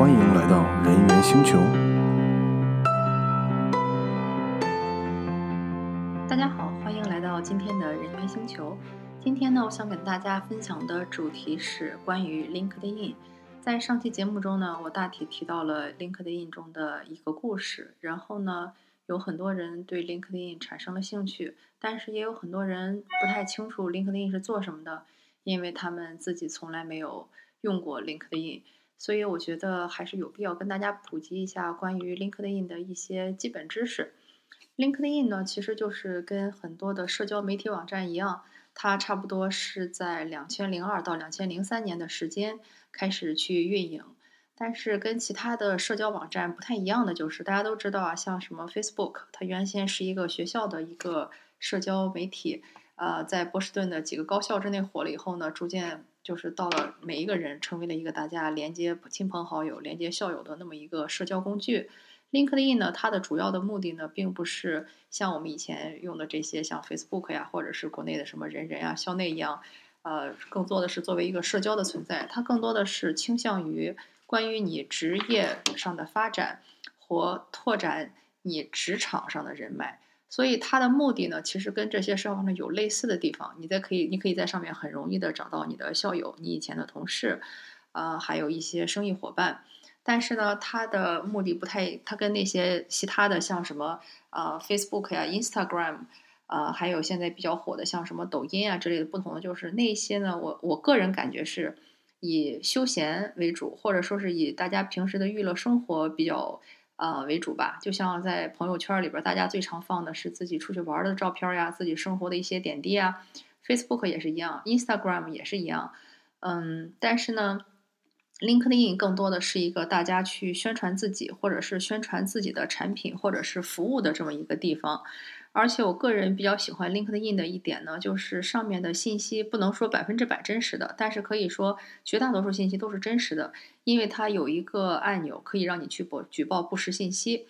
[0.00, 1.58] 欢迎来到人猿星球。
[6.26, 8.78] 大家好，欢迎来到今天的人猿星球。
[9.20, 13.14] 今天呢，我想跟大家分享的主题是关于 LinkedIn。
[13.60, 18.72] 在上期节目中呢，我大体提到了 LinkedIn 中的一个故事，然后呢，
[19.04, 25.02] 有很多人对 LinkedIn 产生了兴趣，但是也有很多人不太清楚 LinkedIn 是做什么的，
[25.44, 27.28] 因为他们自己从来没有
[27.60, 28.62] 用过 LinkedIn。
[29.00, 34.12] 所以我觉得还是有必要跟大家普及一下关于 LinkedIn 的一些基本知识。
[34.76, 38.42] LinkedIn 呢，其实就是跟很多的社交媒体网站一样，
[38.74, 42.60] 它差不多是在两千零二到两千零三年的时间
[42.92, 44.04] 开始去运营。
[44.54, 52.62] 但是跟其他的社交网站不太一样的就是，大家都知道啊，像什么 Facebook，它原先是一个学校的一个社交媒体，
[52.96, 56.04] 呃，在波士顿的几个高校之内火了以后呢，逐渐。
[56.22, 61.90] 就是到了每一个人成为了一个大家连接亲朋好友、连接校友的那么一个社交工具。
[62.30, 69.60] LinkedIn 呢，它的主要的目的呢，并不是像我们以前用的这些像 Facebook 呀，或者是国内的什么人人啊、校内一样，
[70.02, 72.28] 呃，更多的是作为一个社交的存在。
[72.30, 73.96] 它更多的是倾向于
[74.26, 76.62] 关于你职业上的发展
[77.00, 80.00] 或拓展你职场上的人脉。
[80.30, 83.56] 所以它的目的呢，其实跟这些社交网站有类似的地方。
[83.58, 87.40] 你在可以，你可以在上面很容易的找到你的校友、你以前的同事，
[87.90, 89.64] 呃，还有一些生意伙伴。
[90.04, 93.98] 但是呢，它的目的不太，它跟那些其他的像什么
[94.30, 95.98] 呃 Facebook 呀、Instagram，
[96.46, 101.76] 呃，还有现在比较火的像什么抖音啊之类的不同的，就是那些呢，我我个人感觉是
[102.20, 106.60] 以休闲为主，或者说是以大家平时的娱乐生活比较。
[107.00, 113.26] 呃为主吧，就像在朋友圈里边，大家最常放的是自己出去玩的照片呀，自己生活的一些点滴啊。
[113.66, 115.92] Facebook 也是一样，Instagram 也是一样。
[116.40, 117.60] 嗯，但是呢
[118.40, 125.02] ，LinkedIn 更多的是一个大家去宣传自己，或者是宣传自己的产品或者是服务的这么一个地方。
[125.52, 133.52] 而且我个人比较喜欢 LinkedIn 的一点呢，就是上面的信息不能说百分之百真实的，但是可以说绝大多数信息都是真实的，
[133.82, 137.46] 因为它有一个按钮可以让你去报举报不实信息。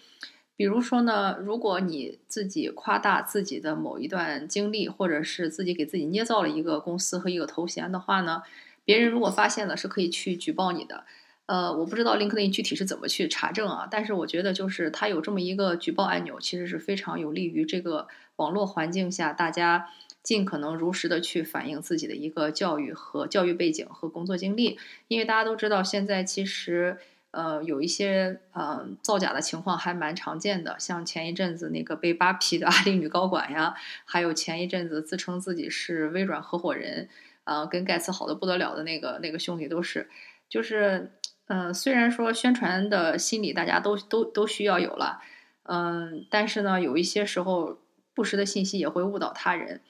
[0.56, 8.43] 比如说呢，如果你自己夸大自己的某一段经历，或者是自己给自己捏造了一个公司和一个头衔的话呢，
[8.84, 11.05] 别人如果发现了是可以去举报你的。
[11.50, 18.06] 呃，我不知道 LinkedIn 具体是怎么去查证啊，但是我觉得就是它有这么一个举报按钮，其实是非常有利于这个
[18.37, 19.88] 网络环境下大家
[20.22, 24.78] 尽可能如实的去反映自己的一个教育和教育背景和工作经历，
[25.09, 26.99] 因为大家都知道现在其实
[27.33, 33.75] 呃有一些呃造假的情况还蛮常见的，像前一阵子那个被扒皮的阿里女高管呀，
[34.05, 37.09] 还有前一阵子自称自己是微软合伙人，
[37.43, 40.09] 呃跟盖茨好的不得了的那个那个兄弟都是，
[40.49, 41.11] 就是。
[41.53, 45.21] 嗯，虽然说宣传的心理大家都都都需要有了，
[45.65, 47.81] 嗯，但是呢，有一些时候
[48.15, 49.81] 不实的信息也会误导他人，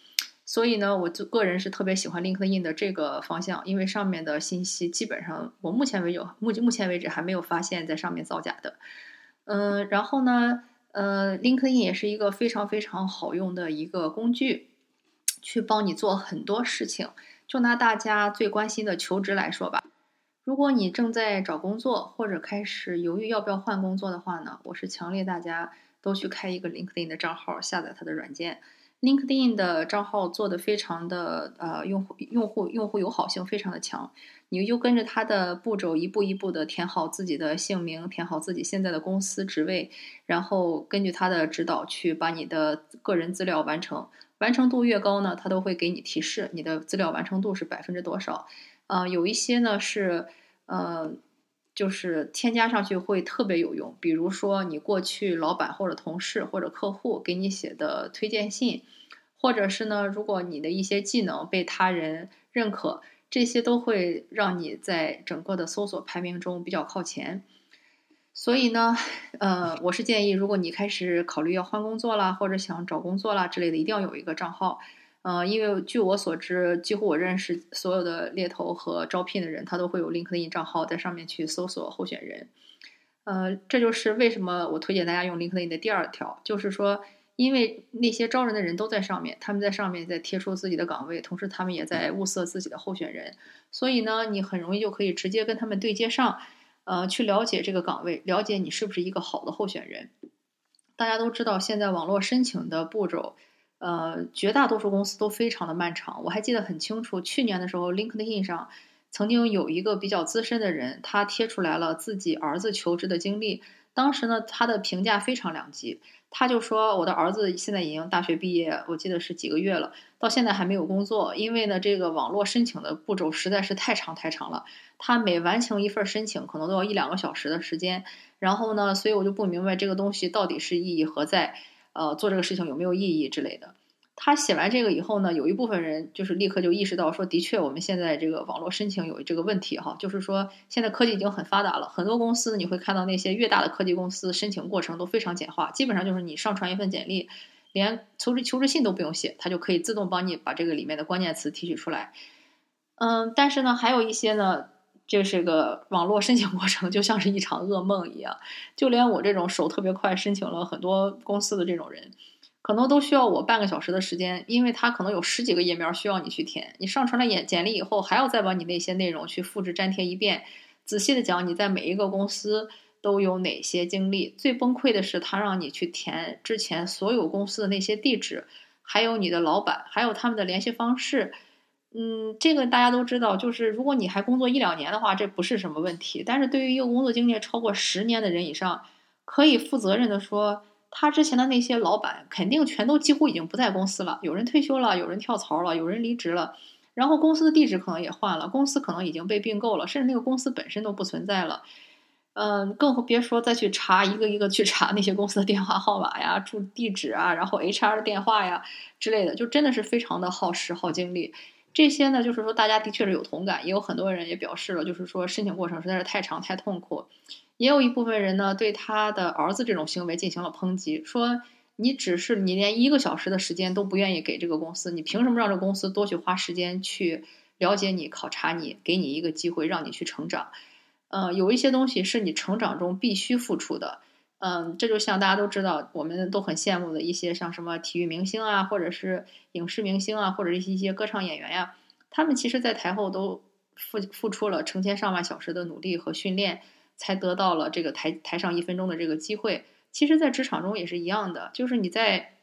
[0.47, 8.77] 所以呢，我就个人是特别喜欢 LinkedIn 的这个方向，因为上面的信息基本上我目前为止目目前为止还没有发现在上面造假的，
[9.44, 14.71] 嗯，然后呢，呃，LinkedIn 也是一个非常非常好用的一个工具，
[15.42, 17.10] 去帮你做很多事情。
[17.47, 19.84] 就拿大家最关心的求职来说吧。
[20.50, 25.71] 如果你正在找工作，或者开始犹豫要不要换工作的话呢，我是强烈大家
[26.03, 28.59] 都去开一个 LinkedIn 的账号，下载它的软件。
[29.00, 34.10] LinkedIn 的账号做的非常的呃用户用户用户友好性非常的强，
[34.49, 39.89] 你就跟着它的步骤一步一步的填好自己的姓名，填好自己现在的公司职位，
[40.27, 44.09] 然后根据它的指导去把你的个人资料完成，
[44.39, 48.49] 完成度越高呢，它都会给你提示你的资料完成度是百分之多少。
[48.89, 50.27] 呃，有一些呢是。
[50.70, 51.12] 呃，
[51.75, 53.97] 就是添加上去会特别有用。
[53.98, 58.82] 比如说，你过去老板或者同事或者客户给你写的推荐信，
[59.36, 67.42] 或者是呢，如果你的一些技能被他人认可，这些都会让你在整个的搜索排名中比较靠前。
[68.33, 68.97] 所以呢，
[69.41, 74.78] 呃，我是建议，如果你开始考虑要换工作啦，或者想找工作啦之类的，一定要有一个账号。
[75.22, 82.49] 呃，因为据我所知，几乎我认识所有的猎头和招聘的人，他都会有 LinkedIn 账号，在上面去搜索候选人。
[83.25, 87.05] 呃，这就是为什么我推荐大家用 LinkedIn 的第二条，就是说，
[87.37, 93.37] 因为那些招人的人都在上面，他们在上面在贴出自己的岗位，同时他们也在物色自己的候选人，
[93.71, 96.39] 所以呢，你很容易就可以直接跟他们对接上，
[96.84, 100.09] 呃，去了解这个岗位，了解你是不是一个好的候选人。
[100.97, 103.37] 大家都知道，现在网络申请的步骤。
[103.80, 106.22] 呃，绝大多数公司都非常的漫长。
[106.22, 108.68] 我还记得很清楚，去年的时候，LinkedIn 上
[109.10, 113.62] 曾经有一个比较资深的人，他贴出来了自己儿子求职的经历。
[113.94, 116.00] 当时呢，他的评价非常两极。
[116.32, 121.34] 他就说：“我的儿子现在已经大学毕业，我记得是几个月了，到现在还没有工作。
[121.34, 124.65] 因为呢，这个网络申请的步骤实在是太长太长了。
[124.97, 128.04] 他每完成一份申请，可能都要一两个小时的时间。
[128.38, 131.56] 然后呢，所以我就不明白这个东西到底是意义何在，
[131.92, 133.75] 呃，做这个事情有没有意义之类的。”
[134.22, 147.31] 他写完这个以后呢，有一部分人就是立刻就意识到说，的确我们现在这个网络申请有这个问题哈，就是说现在科技已经很发达了，很多公司你会看到那些越大的科技公司申请过程都非常简化，基本上就是你上传一份简历，
[147.72, 152.13] 连求职求职信都不用写，它就可以自动帮你把这个里面的关键词提取出来。
[152.97, 154.66] 嗯，但是呢，还有一些呢，
[155.10, 158.36] 这是个网络申请过程就像是一场噩梦一样，
[158.77, 162.12] 就连我这种手特别快申请了很多公司的这种人。
[162.62, 166.77] 可能都需要我半个小时的时间，因为他可能有十几个页面需要你去填。
[166.78, 170.45] 你上传了简简历以后，还要再把你那些内容去复制粘贴一遍，
[170.84, 172.68] 仔细的讲你在每一个公司
[173.03, 174.33] 都有哪些经历。
[174.39, 178.47] 最崩溃的是，他让你去填之前所有公司的那些地址，
[178.80, 181.33] 还有你的老板，还有他们的联系方式。
[181.92, 186.22] 嗯，这个大家都知道，就是如果你还工作一两年的话，这不是什么问题。
[186.25, 188.83] 但是对于一个工作经历超过十年的人以上，
[189.25, 190.63] 可以负责任的说。
[190.92, 196.57] 他之前的那些老板肯定全都几乎已经不在公司了，有人退休了，有人跳槽了，有人离职了，
[196.95, 201.63] 然后公司的地址可能也换了，公司可能已经被并购了，甚至那个公司本身都不存在了。
[202.33, 208.65] 嗯，更别说再去查一个一个去查那些公司的电话号码呀、住地址啊，然后 HR 的电话呀
[208.98, 211.33] 之类的，就真的是非常的耗时耗精力。
[211.72, 217.07] 这些呢，就是说大家的确是有同感，也有很多人也表示了，就是说申请过程实在是太长太痛苦。
[217.57, 221.43] 也有一部分人呢，对他的儿子这种行为进行了抨击，说
[221.77, 227.25] 你只是你连一个小时的时间都不愿意给这个公司，你凭什么让这个公司多去花时间去
[227.59, 230.49] 了解你、考察你，给你一个机会让你去成长？
[231.09, 234.01] 嗯，有一些东西是你成长中必须付出的。
[234.41, 241.77] 嗯，这就像大家都知道，我们都很羡慕的一些像什么体育明星啊，或者是影视明星啊，或者是一些歌唱演员呀，
[242.10, 243.41] 他们其实在台后都
[243.75, 246.60] 付付出了成千上万小时的努力和训练。
[247.03, 249.65] 才得到了这个台台上一分钟的这个机会。
[249.91, 252.34] 其实，在职场中也是一样的，就是你在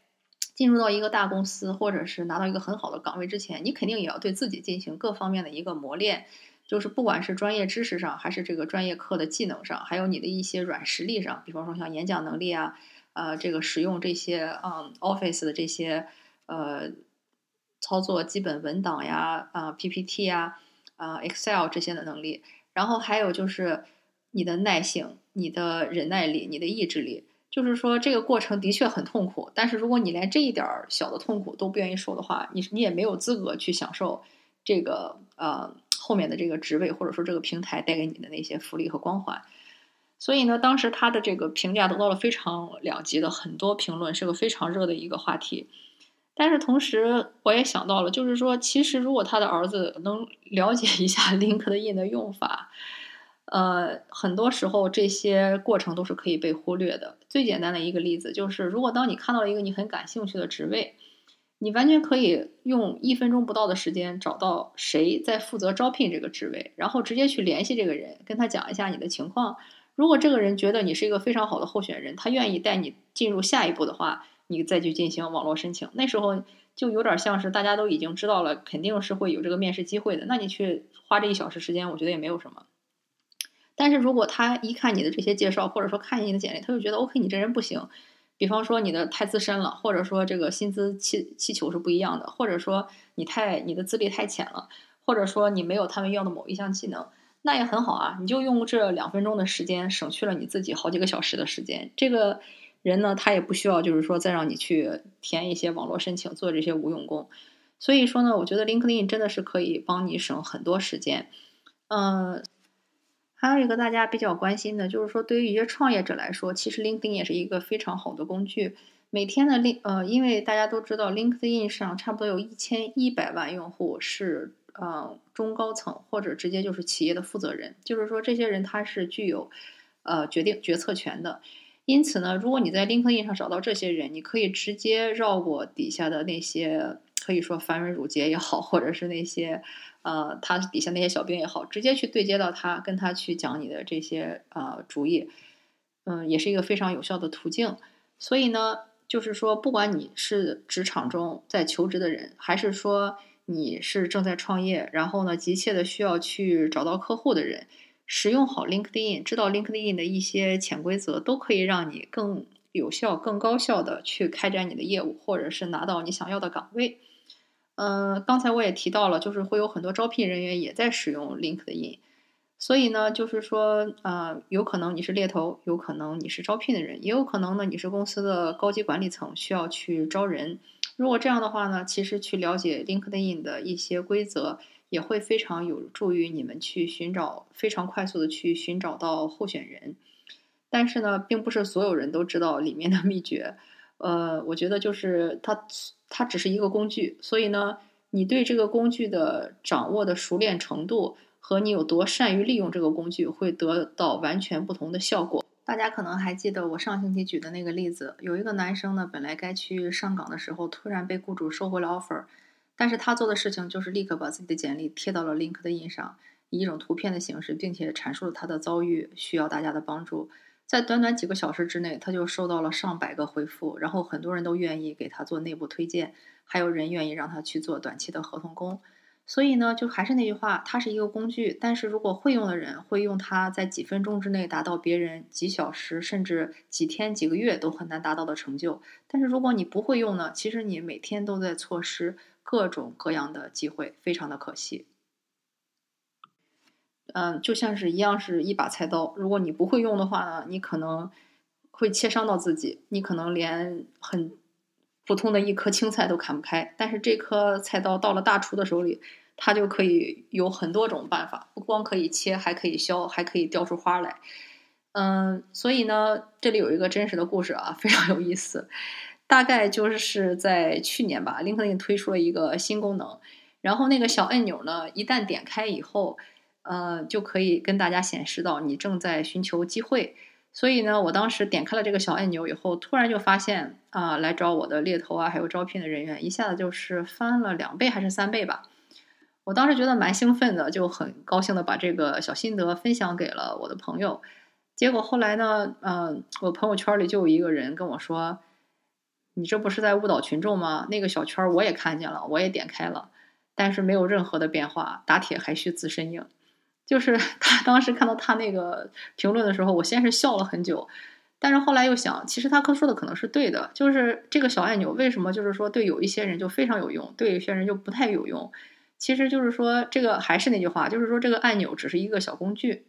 [0.55, 6.25] 进入到一个大公司，或者是拿到一个很好的岗位之前，你肯定也要对自己进行各方面的一个磨练。
[6.67, 12.77] 就是不管是专业知识上，还是这个专业课的技能上，还有你的一些软实力上，比方说像演讲能力啊，
[13.13, 16.07] 呃，这个使用这些嗯 Office 的这些
[16.45, 16.91] 呃
[17.79, 20.59] 操作基本文档呀，啊 PPT 呀，
[20.97, 22.43] 啊 Excel 这些的能力。
[22.73, 23.85] 然后还有就是。
[24.31, 29.49] 你的耐性、你的忍耐力、你的意志力，就是说这个过程的确很痛苦。
[29.55, 34.21] 但是如果你连这一点小的痛苦都不愿意受的话，你你也没有资格去享受
[34.63, 35.73] 这个呃
[36.07, 39.41] 后面的这个职位或者说这个平台带给你的那些福利和光环。
[40.17, 45.67] 所以呢，当时他的这个评价得到了非常两极的很多评论，是个非常热的一个话题。
[46.33, 52.71] 但是同时，我也想到了，就是说，其实如果他的儿子能了解一下 LinkedIn 的用法。
[53.49, 57.17] 呃，很多时候这些过程都是可以被忽略的。
[57.29, 60.95] 最简单的一个例子就是，如果当你看到了一个你很感兴趣的职位，
[61.59, 69.57] 你完全可以用一分钟不到的时间找到谁在负责招聘这个职位，然后直接去联系这个人，跟他讲一下你的情况。
[69.95, 75.89] 如果这个人觉得你是一个非常好的候选人，他愿意带你进入下一步的话，你再去进行网络申请。
[75.93, 76.43] 那时候
[76.75, 80.27] 就有点像是大家都已经知道了，肯定是会有这个面试机会的。
[80.27, 82.67] 那你去花这一小时时间，我觉得也没有什么。
[83.75, 87.89] 但是如果他一看你的这些介绍，或者说看你的简历，他就觉得 OK，你这人不行。
[88.37, 94.69] 比方说你的太资深了，或者说这个薪资气气球是不一样的，或者说你太你的资历太浅了，
[95.05, 97.07] 或者说你没有他们要的某一项技能，
[97.41, 98.17] 那也很好啊。
[98.19, 101.91] 你就用这两分钟的时间，省去了你自己好几个小时的时间。
[101.95, 102.39] 这个
[102.83, 107.29] 人呢，他也不需要就是说再让你去填一些网络申请，做这些无用功。
[107.79, 111.29] 所以说呢，我觉得 LinkedIn 真的是可以帮你省很多时间。
[111.87, 112.43] 嗯。
[113.39, 118.75] 还有一个大家比较关心的，就是说对于一些创业者来说，其实 LinkedIn 也是一个非常好的工具。
[119.11, 129.49] 每天的 Link 呃，因为大家都知道 LinkedIn 上差不多有一千一百万用户是呃中高层或者直接就是企业的负责人，就是说这些人他是具有
[130.01, 131.39] 呃决定决策权的。
[131.85, 139.61] 因此呢，如果你在 LinkedIn 上找到这些人，你可以直接绕过底下的那些可以说繁文缛节也好，或者是那些。
[140.03, 145.29] 呃，他底下那些小兵也好，直接去对接到他，跟他去讲你的这些呃主意，
[146.05, 147.75] 嗯，也是一个非常有效的途径。
[148.17, 157.67] 所以呢，就是说，不管你是职场中在求职的人，还是说你是正在创业，然后呢急切的需要去找到客户的人，
[158.05, 166.99] 使用好 LinkedIn，知道 LinkedIn 的一些潜规则，都可以让你更有效、更高效的去开展你的业务，或者是拿到你想要的岗位。
[167.75, 171.99] 嗯，刚才我也提到了，就是会有很多招聘人员也在使用 LinkedIn。
[172.59, 180.59] 所以呢，就是说，呃，有可能你是猎头，有可能你是招聘的人，也有可能呢你是公司的高级管理层需要去招人。
[180.95, 184.57] 如果这样的话呢，其实去了解 LinkedIn 的一些规则，
[184.89, 189.95] 也会非常有助于你们去寻找非常快速的去寻找到候选人。
[190.69, 193.55] 但是呢，并不是所有人都知道里面的秘诀。
[193.97, 195.65] 呃，我觉得就是它，
[196.09, 197.77] 它只是一个工具，所以呢，
[198.09, 201.17] 你对这个工具的掌握的熟练程度。
[201.39, 205.45] 和你有多善于利用这个工具，会得到完全不同的效果。
[205.63, 212.25] 大家可能还记得我上星期举的那个例子，有一个男生呢，本来该去上岗的时候，突然被雇主收回了 offer，
[212.75, 216.17] 但是他做的事情就是立刻把自己的简历贴到了 LinkedIn 上，
[216.49, 220.29] 以一种图片的形式，并且阐述了他的遭遇，需要大家的帮助。
[220.67, 228.79] 在短短几个小时之内，他就收到了上百个回复，然后很多人都愿意给他做内部推荐，还有人愿意让他去做短期的合同工。
[229.25, 231.57] 所以呢，就还是那句话，它是一个工具。
[231.59, 238.81] 但是如果会用的人会用它，在几分钟之内达到别人几小时甚至几天、几个月都很难达到的成就。
[239.07, 244.85] 但是如果你不会用呢，其实你每天都在错失各种各样的机会，非常的可惜。
[247.13, 251.09] 嗯，就像是一样是一把菜刀，如果你不会用的话呢，你可能
[251.71, 254.31] 会切伤到自己，你可能连很。
[255.09, 258.99] 普通的一颗青菜都砍不开，但是这颗菜刀到了大厨的手里，
[259.37, 264.17] 他就可以有很多种办法，不光可以切，还可以削，还可以雕出花来。
[264.91, 268.67] 嗯，所以呢，这里有一个真实的故事啊， 非常有意思。
[269.27, 273.17] 大概就是在去年吧，LinkedIn 推出了一个新功能，
[273.61, 276.17] 然后那个小按钮呢，一旦点开以后，
[276.67, 280.15] 呃，就可以跟大家显示到你正在寻求机会。
[280.53, 288.63] 所以呢，我当时点开了这个小按钮以后，突然就发现啊，来找我的猎头啊，还有招聘的人员，一下子就是翻了两倍还是三倍吧。
[289.43, 294.21] 我当时觉得蛮兴奋的，就很高兴的把这个小心得分享给了我的朋友。
[294.75, 298.39] 结果后来呢，嗯，我朋友圈里就有一个人跟我说
[299.35, 300.87] ：“你这不是在误导群众吗？
[300.89, 303.09] 那个小圈我也看见了，我也点开了，
[303.53, 306.25] 但是没有任何的变化，打铁还需自身硬。”
[306.87, 310.87] 就是 他当时看到他那个评论的时候，我先是笑了很久，
[311.37, 313.69] 但是后来又想，其实他哥说的可能是对的。
[313.73, 318.51] 就是这个小按钮为什么就是说对有一些人就非常有用，对有些人就不太有用？
[318.97, 322.85] 其实就是说这个还是那句话，就是说这个按钮只是一个小工具，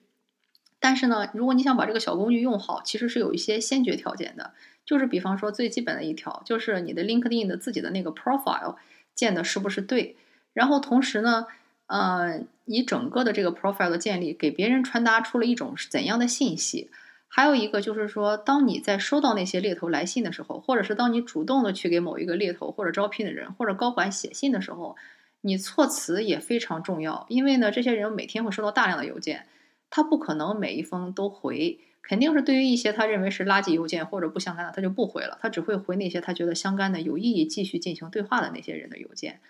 [0.78, 4.52] 但是呢，如果你想把这个小工具用好，其实是有一些先决条件的。
[4.86, 8.76] 就是比方说最基本的一条，就是你的 LinkedIn 的自己的那个 profile
[9.14, 10.16] 建的是不是对，
[10.52, 11.48] 然后同时呢。
[11.88, 16.90] 呃，你整个的这个 profile 的建立，给别人传达出了一种怎样的信息？
[17.26, 24.96] 还有一个就是说，当你在收到那些猎头来信的时候，或者是当你主动的去给某一个猎头或者招聘的人或者高管写信的时候，
[25.42, 27.26] 你措辞也非常重要。
[27.28, 29.46] 因为呢，这些人每天会收到大量的邮件，
[29.90, 39.40] 他不可能每一封都回，肯定是对于一些他认为是垃圾邮件或者不相干的，他就不回了，他只会回那些他觉得相干的、有意义继续进行对话的那些人的邮件。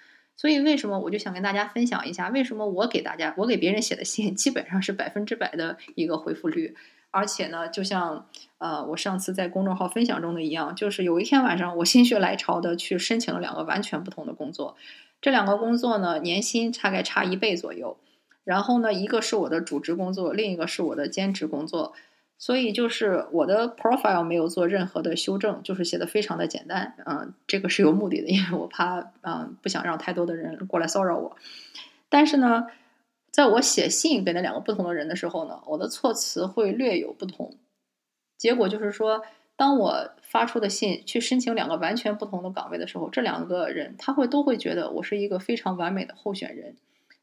[0.40, 6.76] 所以，为什么我就想跟大家分享一下，为什么我给大家，我给别人写的信基本上是百分之百的一个回复率，
[7.10, 8.28] 而且呢，就像
[8.58, 14.76] 呃我上次在公众号分享中的一样，就是有一天晚上，我心血来潮的去申请了两个完全不同的工作，
[15.20, 17.98] 这两个工作呢，年薪大概差一倍左右，
[18.44, 21.94] 然后呢，一个是我的主职工作，另一个是我的兼职工作。
[22.40, 31.36] 所以就是我的 profile 没有做任何的修正，就是写的非常的简单，嗯，这个是有目的的，因为我怕，嗯，不想让太多的人过来骚扰我。
[32.08, 32.68] 但是呢，
[33.32, 37.56] 在我写信给那两个不同的人的时候呢，我的措辞会略有不同。
[38.36, 39.22] 结果就是说，
[39.56, 46.76] 当我发出的信去申请两个完全不同的岗位的时候，这两个人他会都会觉得我是一个非常完美的候选人。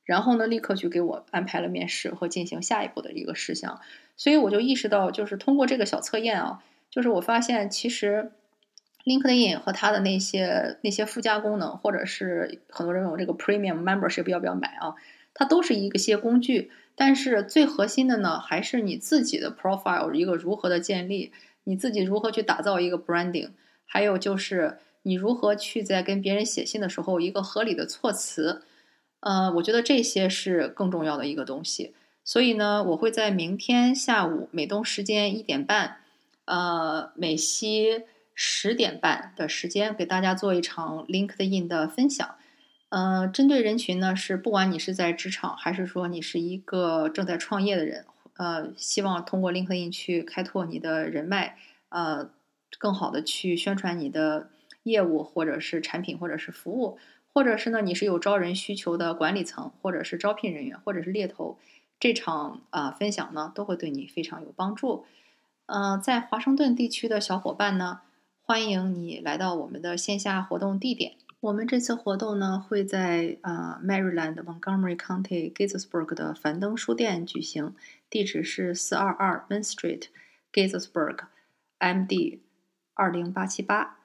[0.03, 3.79] 然后呢，立刻去给我安排了面试和进行下一步的一个事项，
[4.17, 8.31] 所以我就意识到，就是通过这个小测验啊，就是我发现其实
[9.05, 14.95] ，LinkedIn 和它的那些那些附加功能，或者是很多人有这个 Premium Membership 要不要买啊，
[15.33, 21.31] 它都是一个些工具，但是最核心的呢，还是你自己的 Profile 一个如何的建立，
[21.65, 23.49] 你自己如何去打造一个 Branding，
[23.85, 28.63] 还有就是你如何去在跟别人写信的时候一个合理的措辞。
[29.19, 31.93] 呃，我觉得这些是更重要的一个东西，
[32.25, 35.97] 所以呢，我会在明天下午美东时间一点半，
[36.45, 38.03] 呃，美西
[38.33, 42.35] 十点半的时间给大家做一场 LinkedIn 的分享。
[42.89, 48.05] 呃，针对人群呢是不管你是在职场，还是说你是一个正在创业的人，
[48.37, 51.57] 呃，希望通过 LinkedIn 去开拓你的人脉，
[51.89, 52.31] 呃，
[52.79, 54.49] 更好的去宣传你的
[54.83, 56.97] 业务或者是产品或者是服务，
[57.33, 61.57] 或者是呢你是有招人需求的管理层，或者是招聘人员，或者是猎头，
[61.99, 65.05] 这场啊分享呢都会对你非常有帮助。
[65.67, 68.01] 呃，在华盛顿地区的小伙伴呢，
[68.43, 71.15] 欢迎你来到我们的线下活动地点。
[71.39, 77.75] 我们这次活动呢，会在呃 Maryland Montgomery County Gettysburg 的樊登书店举行，
[78.09, 80.03] 地址是四二二 Main Street
[80.51, 81.19] Gettysburg
[81.79, 82.39] MD
[82.93, 83.97] 二零八七八。